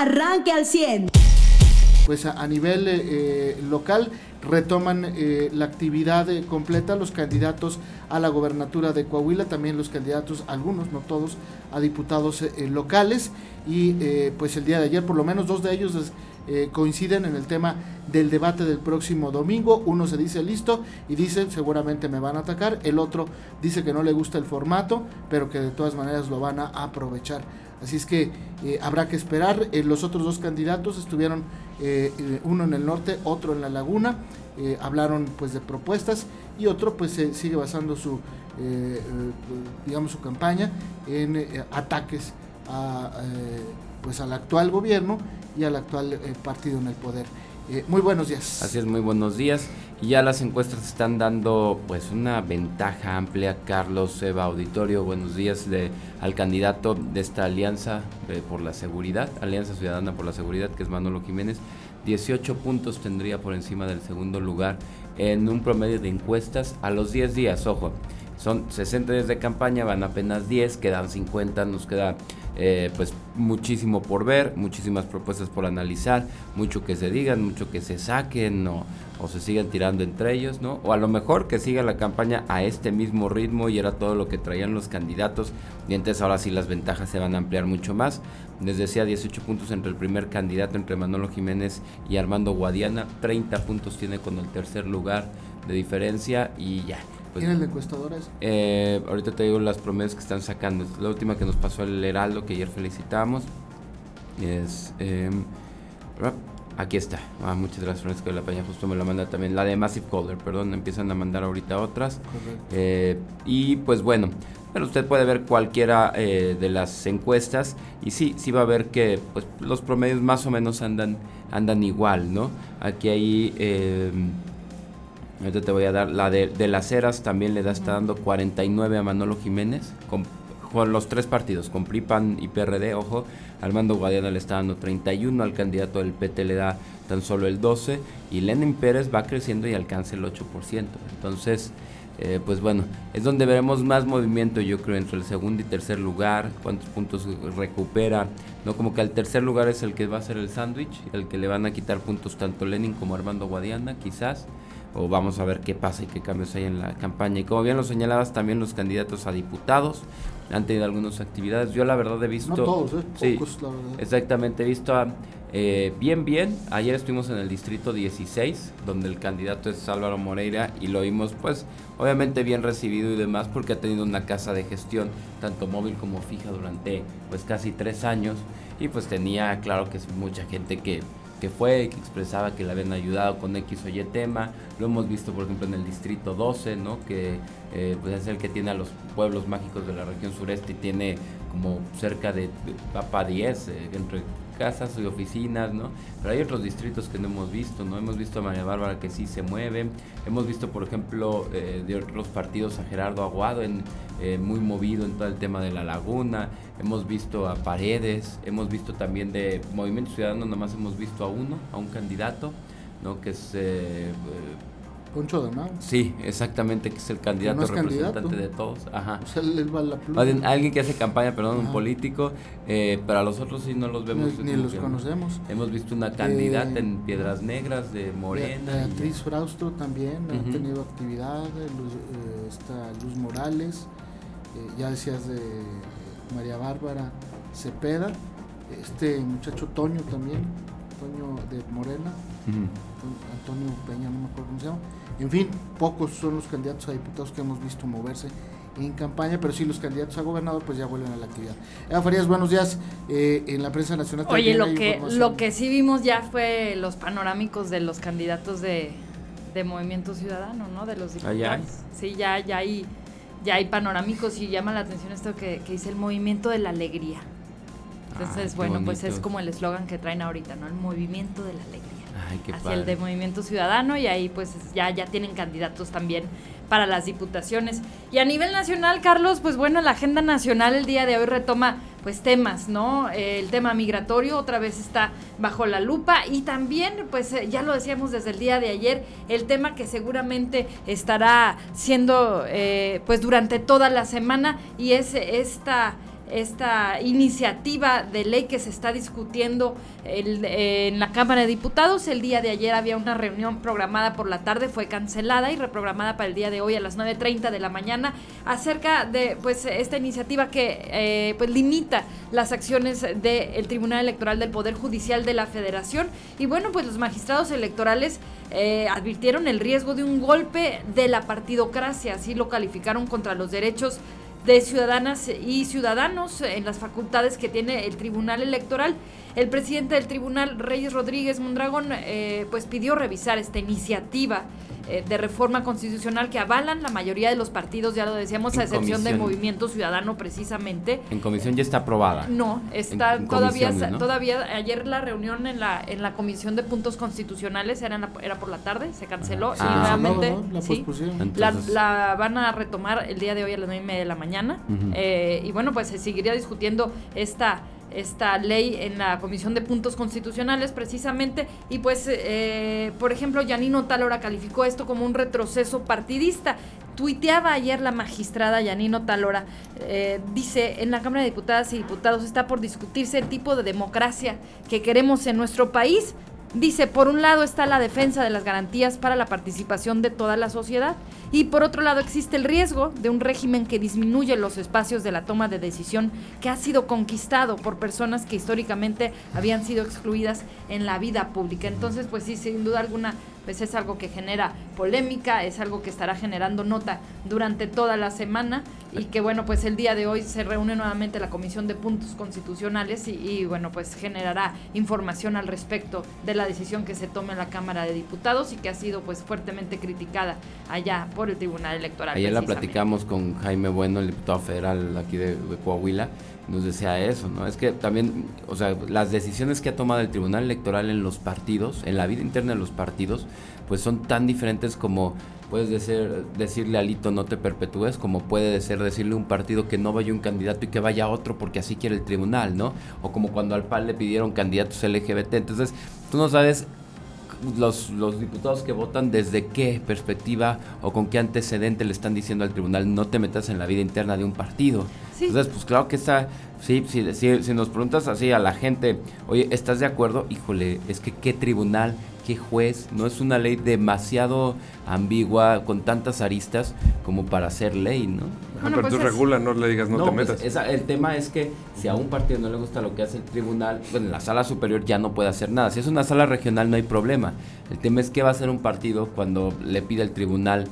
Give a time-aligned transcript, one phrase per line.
[0.00, 1.10] arranque al 100.
[2.06, 4.10] Pues a, nivel eh, local
[4.42, 7.78] retoman eh, la actividad eh, completa los candidatos
[8.08, 11.36] a la gobernatura de Coahuila, también los candidatos, algunos, no todos,
[11.70, 13.30] a diputados locales
[13.68, 13.92] y
[14.38, 15.92] pues el día de ayer por lo menos dos de ellos
[16.72, 17.76] coinciden en el tema
[18.10, 19.80] del debate del próximo domingo.
[19.86, 22.80] Uno se dice listo y dice seguramente me van a atacar.
[22.82, 23.26] El otro
[23.62, 26.66] dice que no le gusta el formato, pero que de todas maneras lo van a
[26.68, 27.42] aprovechar.
[27.82, 28.30] Así es que
[28.64, 29.68] eh, habrá que esperar.
[29.72, 31.42] Eh, los otros dos candidatos estuvieron
[31.80, 34.16] eh, uno en el norte, otro en la laguna.
[34.82, 36.26] hablaron pues de propuestas
[36.58, 38.20] y otro pues sigue basando su
[39.86, 40.70] digamos su campaña
[41.06, 42.34] en ataques
[42.68, 43.10] a,
[44.02, 45.16] pues al actual gobierno
[45.56, 47.24] y al actual partido en el poder.
[47.88, 48.62] muy buenos días.
[48.62, 49.66] Así es, muy buenos días.
[50.02, 53.58] Ya las encuestas están dando pues una ventaja amplia.
[53.66, 55.66] Carlos Eva Auditorio, buenos días
[56.22, 58.00] al candidato de esta alianza
[58.48, 61.58] por la seguridad, Alianza Ciudadana por la Seguridad, que es Manolo Jiménez.
[62.06, 64.78] 18 puntos tendría por encima del segundo lugar
[65.18, 67.92] en un promedio de encuestas a los 10 días, ojo.
[68.38, 72.16] Son 60 días de campaña, van apenas 10, quedan 50, nos queda
[72.56, 77.80] eh, pues muchísimo por ver, muchísimas propuestas por analizar, mucho que se digan, mucho que
[77.80, 78.84] se saquen o,
[79.28, 80.80] se sigan tirando entre ellos, ¿no?
[80.82, 84.14] O a lo mejor que siga la campaña a este mismo ritmo y era todo
[84.14, 85.52] lo que traían los candidatos
[85.88, 88.22] y entonces ahora sí las ventajas se van a ampliar mucho más.
[88.64, 93.64] Les decía 18 puntos entre el primer candidato, entre Manolo Jiménez y Armando Guadiana, 30
[93.64, 95.30] puntos tiene con el tercer lugar
[95.68, 96.98] de diferencia y ya.
[97.32, 98.30] Pues, ¿Tienen encuestadoras?
[98.40, 100.84] Eh, ahorita te digo las promesas que están sacando.
[101.00, 103.44] La última que nos pasó el Heraldo, que ayer felicitamos,
[104.40, 104.92] es...
[104.98, 105.44] Em,
[106.80, 107.18] Aquí está.
[107.44, 108.64] Ah, muchas gracias, Francisco de la Peña.
[108.64, 109.54] Justo me la manda también.
[109.54, 110.72] La de Massive Color, perdón.
[110.72, 112.20] Empiezan a mandar ahorita otras.
[112.72, 114.30] Eh, y pues bueno,
[114.72, 117.76] pero usted puede ver cualquiera eh, de las encuestas.
[118.02, 121.18] Y sí, sí va a ver que pues, los promedios más o menos andan,
[121.50, 122.50] andan igual, ¿no?
[122.80, 123.54] Aquí hay.
[125.40, 127.22] Ahorita te voy a dar la de, de las eras.
[127.22, 129.92] También le da, está dando 49 a Manolo Jiménez.
[130.08, 130.24] Con,
[130.72, 133.24] con los tres partidos, con PRI, PAN y PRD, ojo,
[133.60, 136.78] Armando Guadiana le está dando 31, al candidato del PT le da
[137.08, 137.98] tan solo el 12
[138.30, 140.84] y Lenin Pérez va creciendo y alcanza el 8%.
[141.16, 141.72] Entonces,
[142.18, 142.84] eh, pues bueno,
[143.14, 147.26] es donde veremos más movimiento, yo creo, entre el segundo y tercer lugar, cuántos puntos
[147.56, 148.26] recupera,
[148.64, 148.74] ¿no?
[148.74, 151.38] Como que al tercer lugar es el que va a ser el sándwich, el que
[151.38, 154.46] le van a quitar puntos tanto Lenin como Armando Guadiana, quizás
[154.94, 157.40] o vamos a ver qué pasa y qué cambios hay en la campaña.
[157.40, 160.02] Y como bien lo señalabas, también los candidatos a diputados
[160.52, 161.72] han tenido algunas actividades.
[161.72, 162.56] Yo la verdad he visto...
[162.56, 163.34] No todos, ¿eh?
[163.34, 164.00] Pocos, la verdad.
[164.00, 165.06] Exactamente, he visto a,
[165.52, 166.56] eh, bien, bien.
[166.70, 171.34] Ayer estuvimos en el distrito 16, donde el candidato es Álvaro Moreira y lo vimos
[171.40, 171.66] pues
[171.98, 175.08] obviamente bien recibido y demás porque ha tenido una casa de gestión,
[175.40, 178.36] tanto móvil como fija, durante pues casi tres años
[178.78, 181.00] y pues tenía, claro que es mucha gente que
[181.40, 184.50] que fue, que expresaba que le habían ayudado con X o Y tema.
[184.78, 186.98] Lo hemos visto, por ejemplo, en el Distrito 12, ¿no?
[187.06, 187.38] que
[187.74, 190.76] eh, pues es el que tiene a los pueblos mágicos de la región sureste y
[190.76, 191.16] tiene
[191.50, 192.50] como cerca de,
[192.92, 194.22] Papa 10, eh, entre
[194.60, 195.88] casas y oficinas, ¿no?
[196.20, 197.96] Pero hay otros distritos que no hemos visto, ¿no?
[197.96, 199.86] Hemos visto a María Bárbara que sí se mueve,
[200.26, 203.82] hemos visto, por ejemplo, eh, de otros partidos a Gerardo Aguado, en,
[204.20, 208.68] eh, muy movido en todo el tema de la laguna, hemos visto a Paredes, hemos
[208.68, 212.52] visto también de Movimiento Ciudadano, nomás hemos visto a uno, a un candidato,
[213.02, 213.20] ¿no?
[213.20, 213.52] Que es...
[213.54, 214.12] Eh,
[215.14, 218.78] Poncho de Sí, exactamente, que es el candidato representante de todos.
[218.92, 219.18] Ajá.
[219.20, 219.98] O sea, él va la
[220.48, 222.30] Alguien que hace campaña, perdón, un político.
[222.68, 224.38] Eh, pero a los otros sí no los vemos.
[224.38, 225.40] Ni, los conocemos.
[225.48, 228.72] Hemos visto una candidata eh, en Piedras Negras de Morena.
[228.72, 231.42] Beatriz Fraustro también ha tenido actividad.
[231.42, 233.88] Luz, eh, está Luz Morales.
[234.56, 235.40] Eh, ya decías de
[236.34, 237.10] María Bárbara
[237.54, 238.10] Cepeda.
[238.80, 240.40] Este muchacho Toño también.
[241.00, 242.12] Toño de Morena.
[242.46, 244.78] Antonio Peña, no me acuerdo cómo se llama
[245.20, 245.48] en fin,
[245.78, 248.28] pocos son los candidatos a diputados que hemos visto moverse
[248.78, 251.54] en campaña, pero sí los candidatos a gobernador pues ya vuelven a la actividad.
[251.90, 252.78] Eva Farías, buenos días.
[253.08, 254.26] Eh, en la prensa nacional.
[254.30, 258.92] Oye, lo que, lo que sí vimos ya fue los panorámicos de los candidatos de,
[259.64, 260.86] Movimiento Ciudadano, ¿no?
[260.86, 261.66] De los ah, diputados.
[261.94, 262.86] Sí, ya, ya hay,
[263.44, 266.70] ya hay panorámicos y llama la atención esto que, que dice el movimiento de la
[266.70, 267.18] alegría.
[268.12, 270.66] Entonces, bueno, pues es como el eslogan que traen ahorita, ¿no?
[270.66, 271.90] El movimiento de la alegría
[272.54, 276.24] hacia el de Movimiento Ciudadano y ahí pues ya, ya tienen candidatos también
[276.68, 277.80] para las diputaciones.
[278.12, 281.78] Y a nivel nacional, Carlos, pues bueno, la agenda nacional el día de hoy retoma
[282.02, 283.08] pues temas, ¿no?
[283.10, 287.72] el tema migratorio otra vez está bajo la lupa y también, pues eh, ya lo
[287.72, 293.58] decíamos desde el día de ayer, el tema que seguramente estará siendo eh, pues durante
[293.58, 295.94] toda la semana y es esta
[296.32, 302.08] esta iniciativa de ley que se está discutiendo en la Cámara de Diputados.
[302.08, 306.16] El día de ayer había una reunión programada por la tarde, fue cancelada y reprogramada
[306.16, 309.96] para el día de hoy a las 9.30 de la mañana acerca de pues esta
[309.96, 315.46] iniciativa que eh, pues limita las acciones del Tribunal Electoral del Poder Judicial de la
[315.46, 316.08] Federación.
[316.38, 321.22] Y bueno, pues los magistrados electorales eh, advirtieron el riesgo de un golpe de la
[321.22, 323.98] partidocracia, así lo calificaron contra los derechos
[324.44, 328.94] de ciudadanas y ciudadanos en las facultades que tiene el Tribunal Electoral.
[329.36, 334.44] El presidente del Tribunal, Reyes Rodríguez Mondragón, eh, pues pidió revisar esta iniciativa
[334.88, 338.64] eh, de reforma constitucional que avalan la mayoría de los partidos, ya lo decíamos, a
[338.64, 341.00] excepción del Movimiento Ciudadano precisamente.
[341.10, 342.26] En comisión ya está aprobada.
[342.28, 347.82] No, está todavía, todavía ayer la reunión en la en la Comisión de Puntos Constitucionales
[347.82, 350.36] era, era por la tarde, se canceló y ah, nuevamente
[351.36, 354.06] la, la, van a retomar el día de hoy a las nueve y media de
[354.06, 354.58] la mañana.
[354.94, 357.62] Eh, y bueno, pues se seguiría discutiendo esta
[357.92, 363.84] esta ley en la Comisión de Puntos Constitucionales precisamente y pues eh, por ejemplo Yanino
[363.84, 366.56] Talora calificó esto como un retroceso partidista
[367.00, 369.46] tuiteaba ayer la magistrada Yanino Talora,
[369.80, 373.62] eh, dice, en la Cámara de Diputadas y Diputados está por discutirse el tipo de
[373.62, 374.36] democracia
[374.68, 376.14] que queremos en nuestro país.
[376.54, 380.36] Dice, por un lado está la defensa de las garantías para la participación de toda
[380.36, 380.96] la sociedad
[381.30, 385.12] y por otro lado existe el riesgo de un régimen que disminuye los espacios de
[385.12, 386.10] la toma de decisión
[386.40, 391.68] que ha sido conquistado por personas que históricamente habían sido excluidas en la vida pública.
[391.68, 393.14] Entonces, pues sí, sin duda alguna
[393.44, 396.98] pues es algo que genera polémica, es algo que estará generando nota
[397.28, 401.20] durante toda la semana y que bueno, pues el día de hoy se reúne nuevamente
[401.20, 406.84] la Comisión de Puntos Constitucionales y, bueno, pues generará información al respecto de la decisión
[406.84, 410.36] que se tome en la Cámara de Diputados y que ha sido pues fuertemente criticada
[410.68, 412.16] allá por el Tribunal Electoral.
[412.16, 416.08] Ayer la platicamos con Jaime Bueno, el diputado federal aquí de Coahuila,
[416.48, 417.46] nos decía eso, ¿no?
[417.46, 421.18] Es que también, o sea, las decisiones que ha tomado el Tribunal Electoral en los
[421.18, 423.26] partidos, en la vida interna de los partidos,
[423.68, 425.14] pues son tan diferentes como
[425.50, 429.68] puedes decir, decirle a Lito no te perpetúes, como puede ser decirle a un partido
[429.68, 432.72] que no vaya un candidato y que vaya otro porque así quiere el tribunal, ¿no?
[433.02, 435.34] O como cuando al PAL le pidieron candidatos LGBT.
[435.34, 435.74] Entonces,
[436.10, 436.66] tú no sabes
[437.56, 442.52] los diputados que votan desde qué perspectiva o con qué antecedente le están diciendo al
[442.52, 444.84] tribunal no te metas en la vida interna de un partido.
[445.26, 446.28] Entonces, pues claro que está,
[446.60, 450.26] sí, sí, si nos preguntas así a la gente, oye, ¿estás de acuerdo?
[450.30, 451.94] Híjole, es que qué tribunal,
[452.26, 454.54] qué juez, no es una ley demasiado
[454.86, 456.74] ambigua, con tantas aristas
[457.04, 458.24] como para hacer ley, ¿no?
[458.62, 460.68] pero pues tú regula, no le digas no, te pues, metas.
[460.68, 463.22] el tema es que si a un partido no le gusta lo que hace el
[463.22, 465.70] tribunal, pues en la sala superior ya no puede hacer nada.
[465.70, 467.32] Si es una sala regional no hay problema.
[467.70, 470.66] El tema es qué va a hacer un partido cuando le pide al tribunal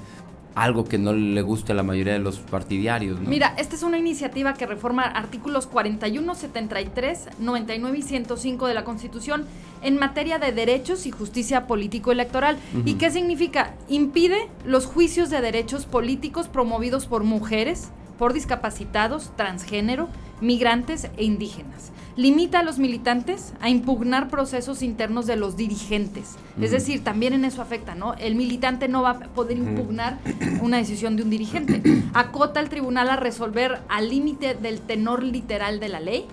[0.62, 3.20] algo que no le guste a la mayoría de los partidarios.
[3.20, 3.28] ¿no?
[3.28, 8.84] Mira, esta es una iniciativa que reforma artículos 41, 73, 99 y 105 de la
[8.84, 9.44] Constitución
[9.82, 12.58] en materia de derechos y justicia político-electoral.
[12.84, 13.74] ¿Y qué significa?
[13.88, 20.08] Impide los juicios de derechos políticos promovidos por mujeres, por discapacitados, transgénero,
[20.40, 26.34] migrantes e indígenas limita a los militantes a impugnar procesos internos de los dirigentes.
[26.60, 28.14] Es decir, también en eso afecta, ¿no?
[28.14, 30.18] El militante no va a poder impugnar
[30.60, 31.80] una decisión de un dirigente.
[32.14, 36.26] Acota al tribunal a resolver al límite del tenor literal de la ley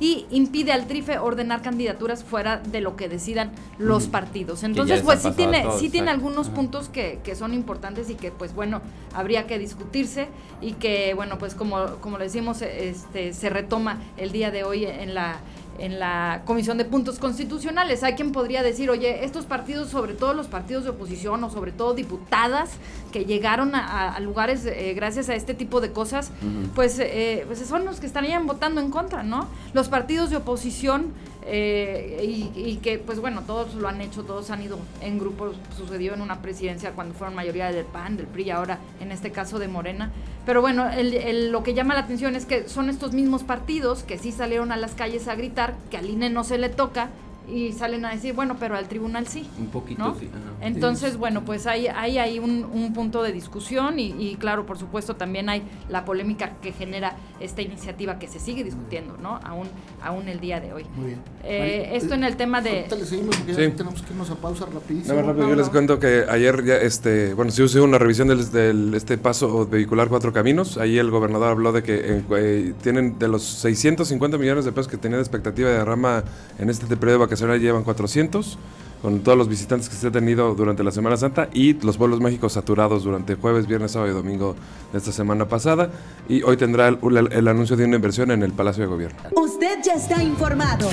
[0.00, 4.64] y impide al TRIFE ordenar candidaturas fuera de lo que decidan los partidos.
[4.64, 8.54] Entonces, pues sí tiene, sí tiene algunos puntos que, que, son importantes y que, pues
[8.54, 8.80] bueno,
[9.14, 10.28] habría que discutirse
[10.62, 14.86] y que, bueno, pues como, como le decimos, este, se retoma el día de hoy
[14.86, 15.36] en la
[15.80, 18.02] en la Comisión de Puntos Constitucionales.
[18.02, 21.72] Hay quien podría decir, oye, estos partidos, sobre todo los partidos de oposición o sobre
[21.72, 22.70] todo diputadas
[23.12, 26.30] que llegaron a, lugares eh, gracias a este tipo de cosas,
[26.74, 29.48] pues, eh, pues son los que estarían votando en contra, ¿no?
[29.72, 31.12] Los partidos de oposición
[31.46, 36.14] eh, y, que, pues bueno, todos lo han hecho, todos han ido en grupos, sucedió
[36.14, 39.68] en una presidencia cuando fueron mayoría del PAN, del PRI, ahora en este caso de
[39.68, 40.10] Morena.
[40.46, 40.88] Pero bueno,
[41.50, 44.76] lo que llama la atención es que son estos mismos partidos que sí salieron a
[44.76, 47.10] las calles a gritar que al INE no se le toca
[47.52, 49.48] y salen a decir, bueno, pero al tribunal sí.
[49.58, 50.28] Un poquito, sí.
[50.60, 55.16] Entonces, bueno, pues hay, hay ahí un, un punto de discusión y, claro, por supuesto,
[55.16, 59.40] también hay la polémica que genera esta iniciativa que se sigue discutiendo, ¿no?
[59.42, 59.68] Aún,
[60.02, 60.84] aún el día de hoy.
[60.96, 61.22] Muy bien.
[61.44, 62.86] Eh, esto en el tema de...
[62.90, 63.72] Le seguimos porque sí.
[63.76, 65.14] tenemos que irnos a pausa rapidísimo.
[65.14, 68.50] No, rápido, yo les cuento que ayer ya, este, bueno, se hizo una revisión del,
[68.50, 70.76] del, este paso vehicular Cuatro Caminos.
[70.76, 74.98] Ahí el gobernador habló de que eh, tienen de los 650 millones de pesos que
[74.98, 76.24] tenía de expectativa de rama
[76.58, 78.58] en este periodo de vacaciones llevan 400.
[79.02, 82.20] con todos los visitantes que se ha tenido durante la Semana Santa y los pueblos
[82.20, 84.56] mágicos saturados durante jueves, viernes, sábado y domingo
[84.92, 85.90] de esta semana pasada.
[86.28, 89.18] Y hoy tendrá el, anuncio de una inversión en el Palacio de Gobierno.
[89.34, 90.88] Usted ya está informado.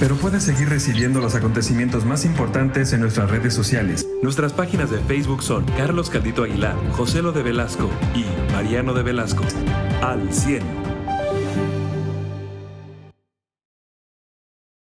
[0.00, 4.06] Pero puede seguir recibiendo los acontecimientos más importantes en nuestras redes sociales.
[4.22, 9.02] Nuestras páginas de Facebook son Carlos Caldito Aguilar, José Lo de Velasco y Mariano de
[9.02, 9.44] Velasco.
[10.02, 10.83] Al 100.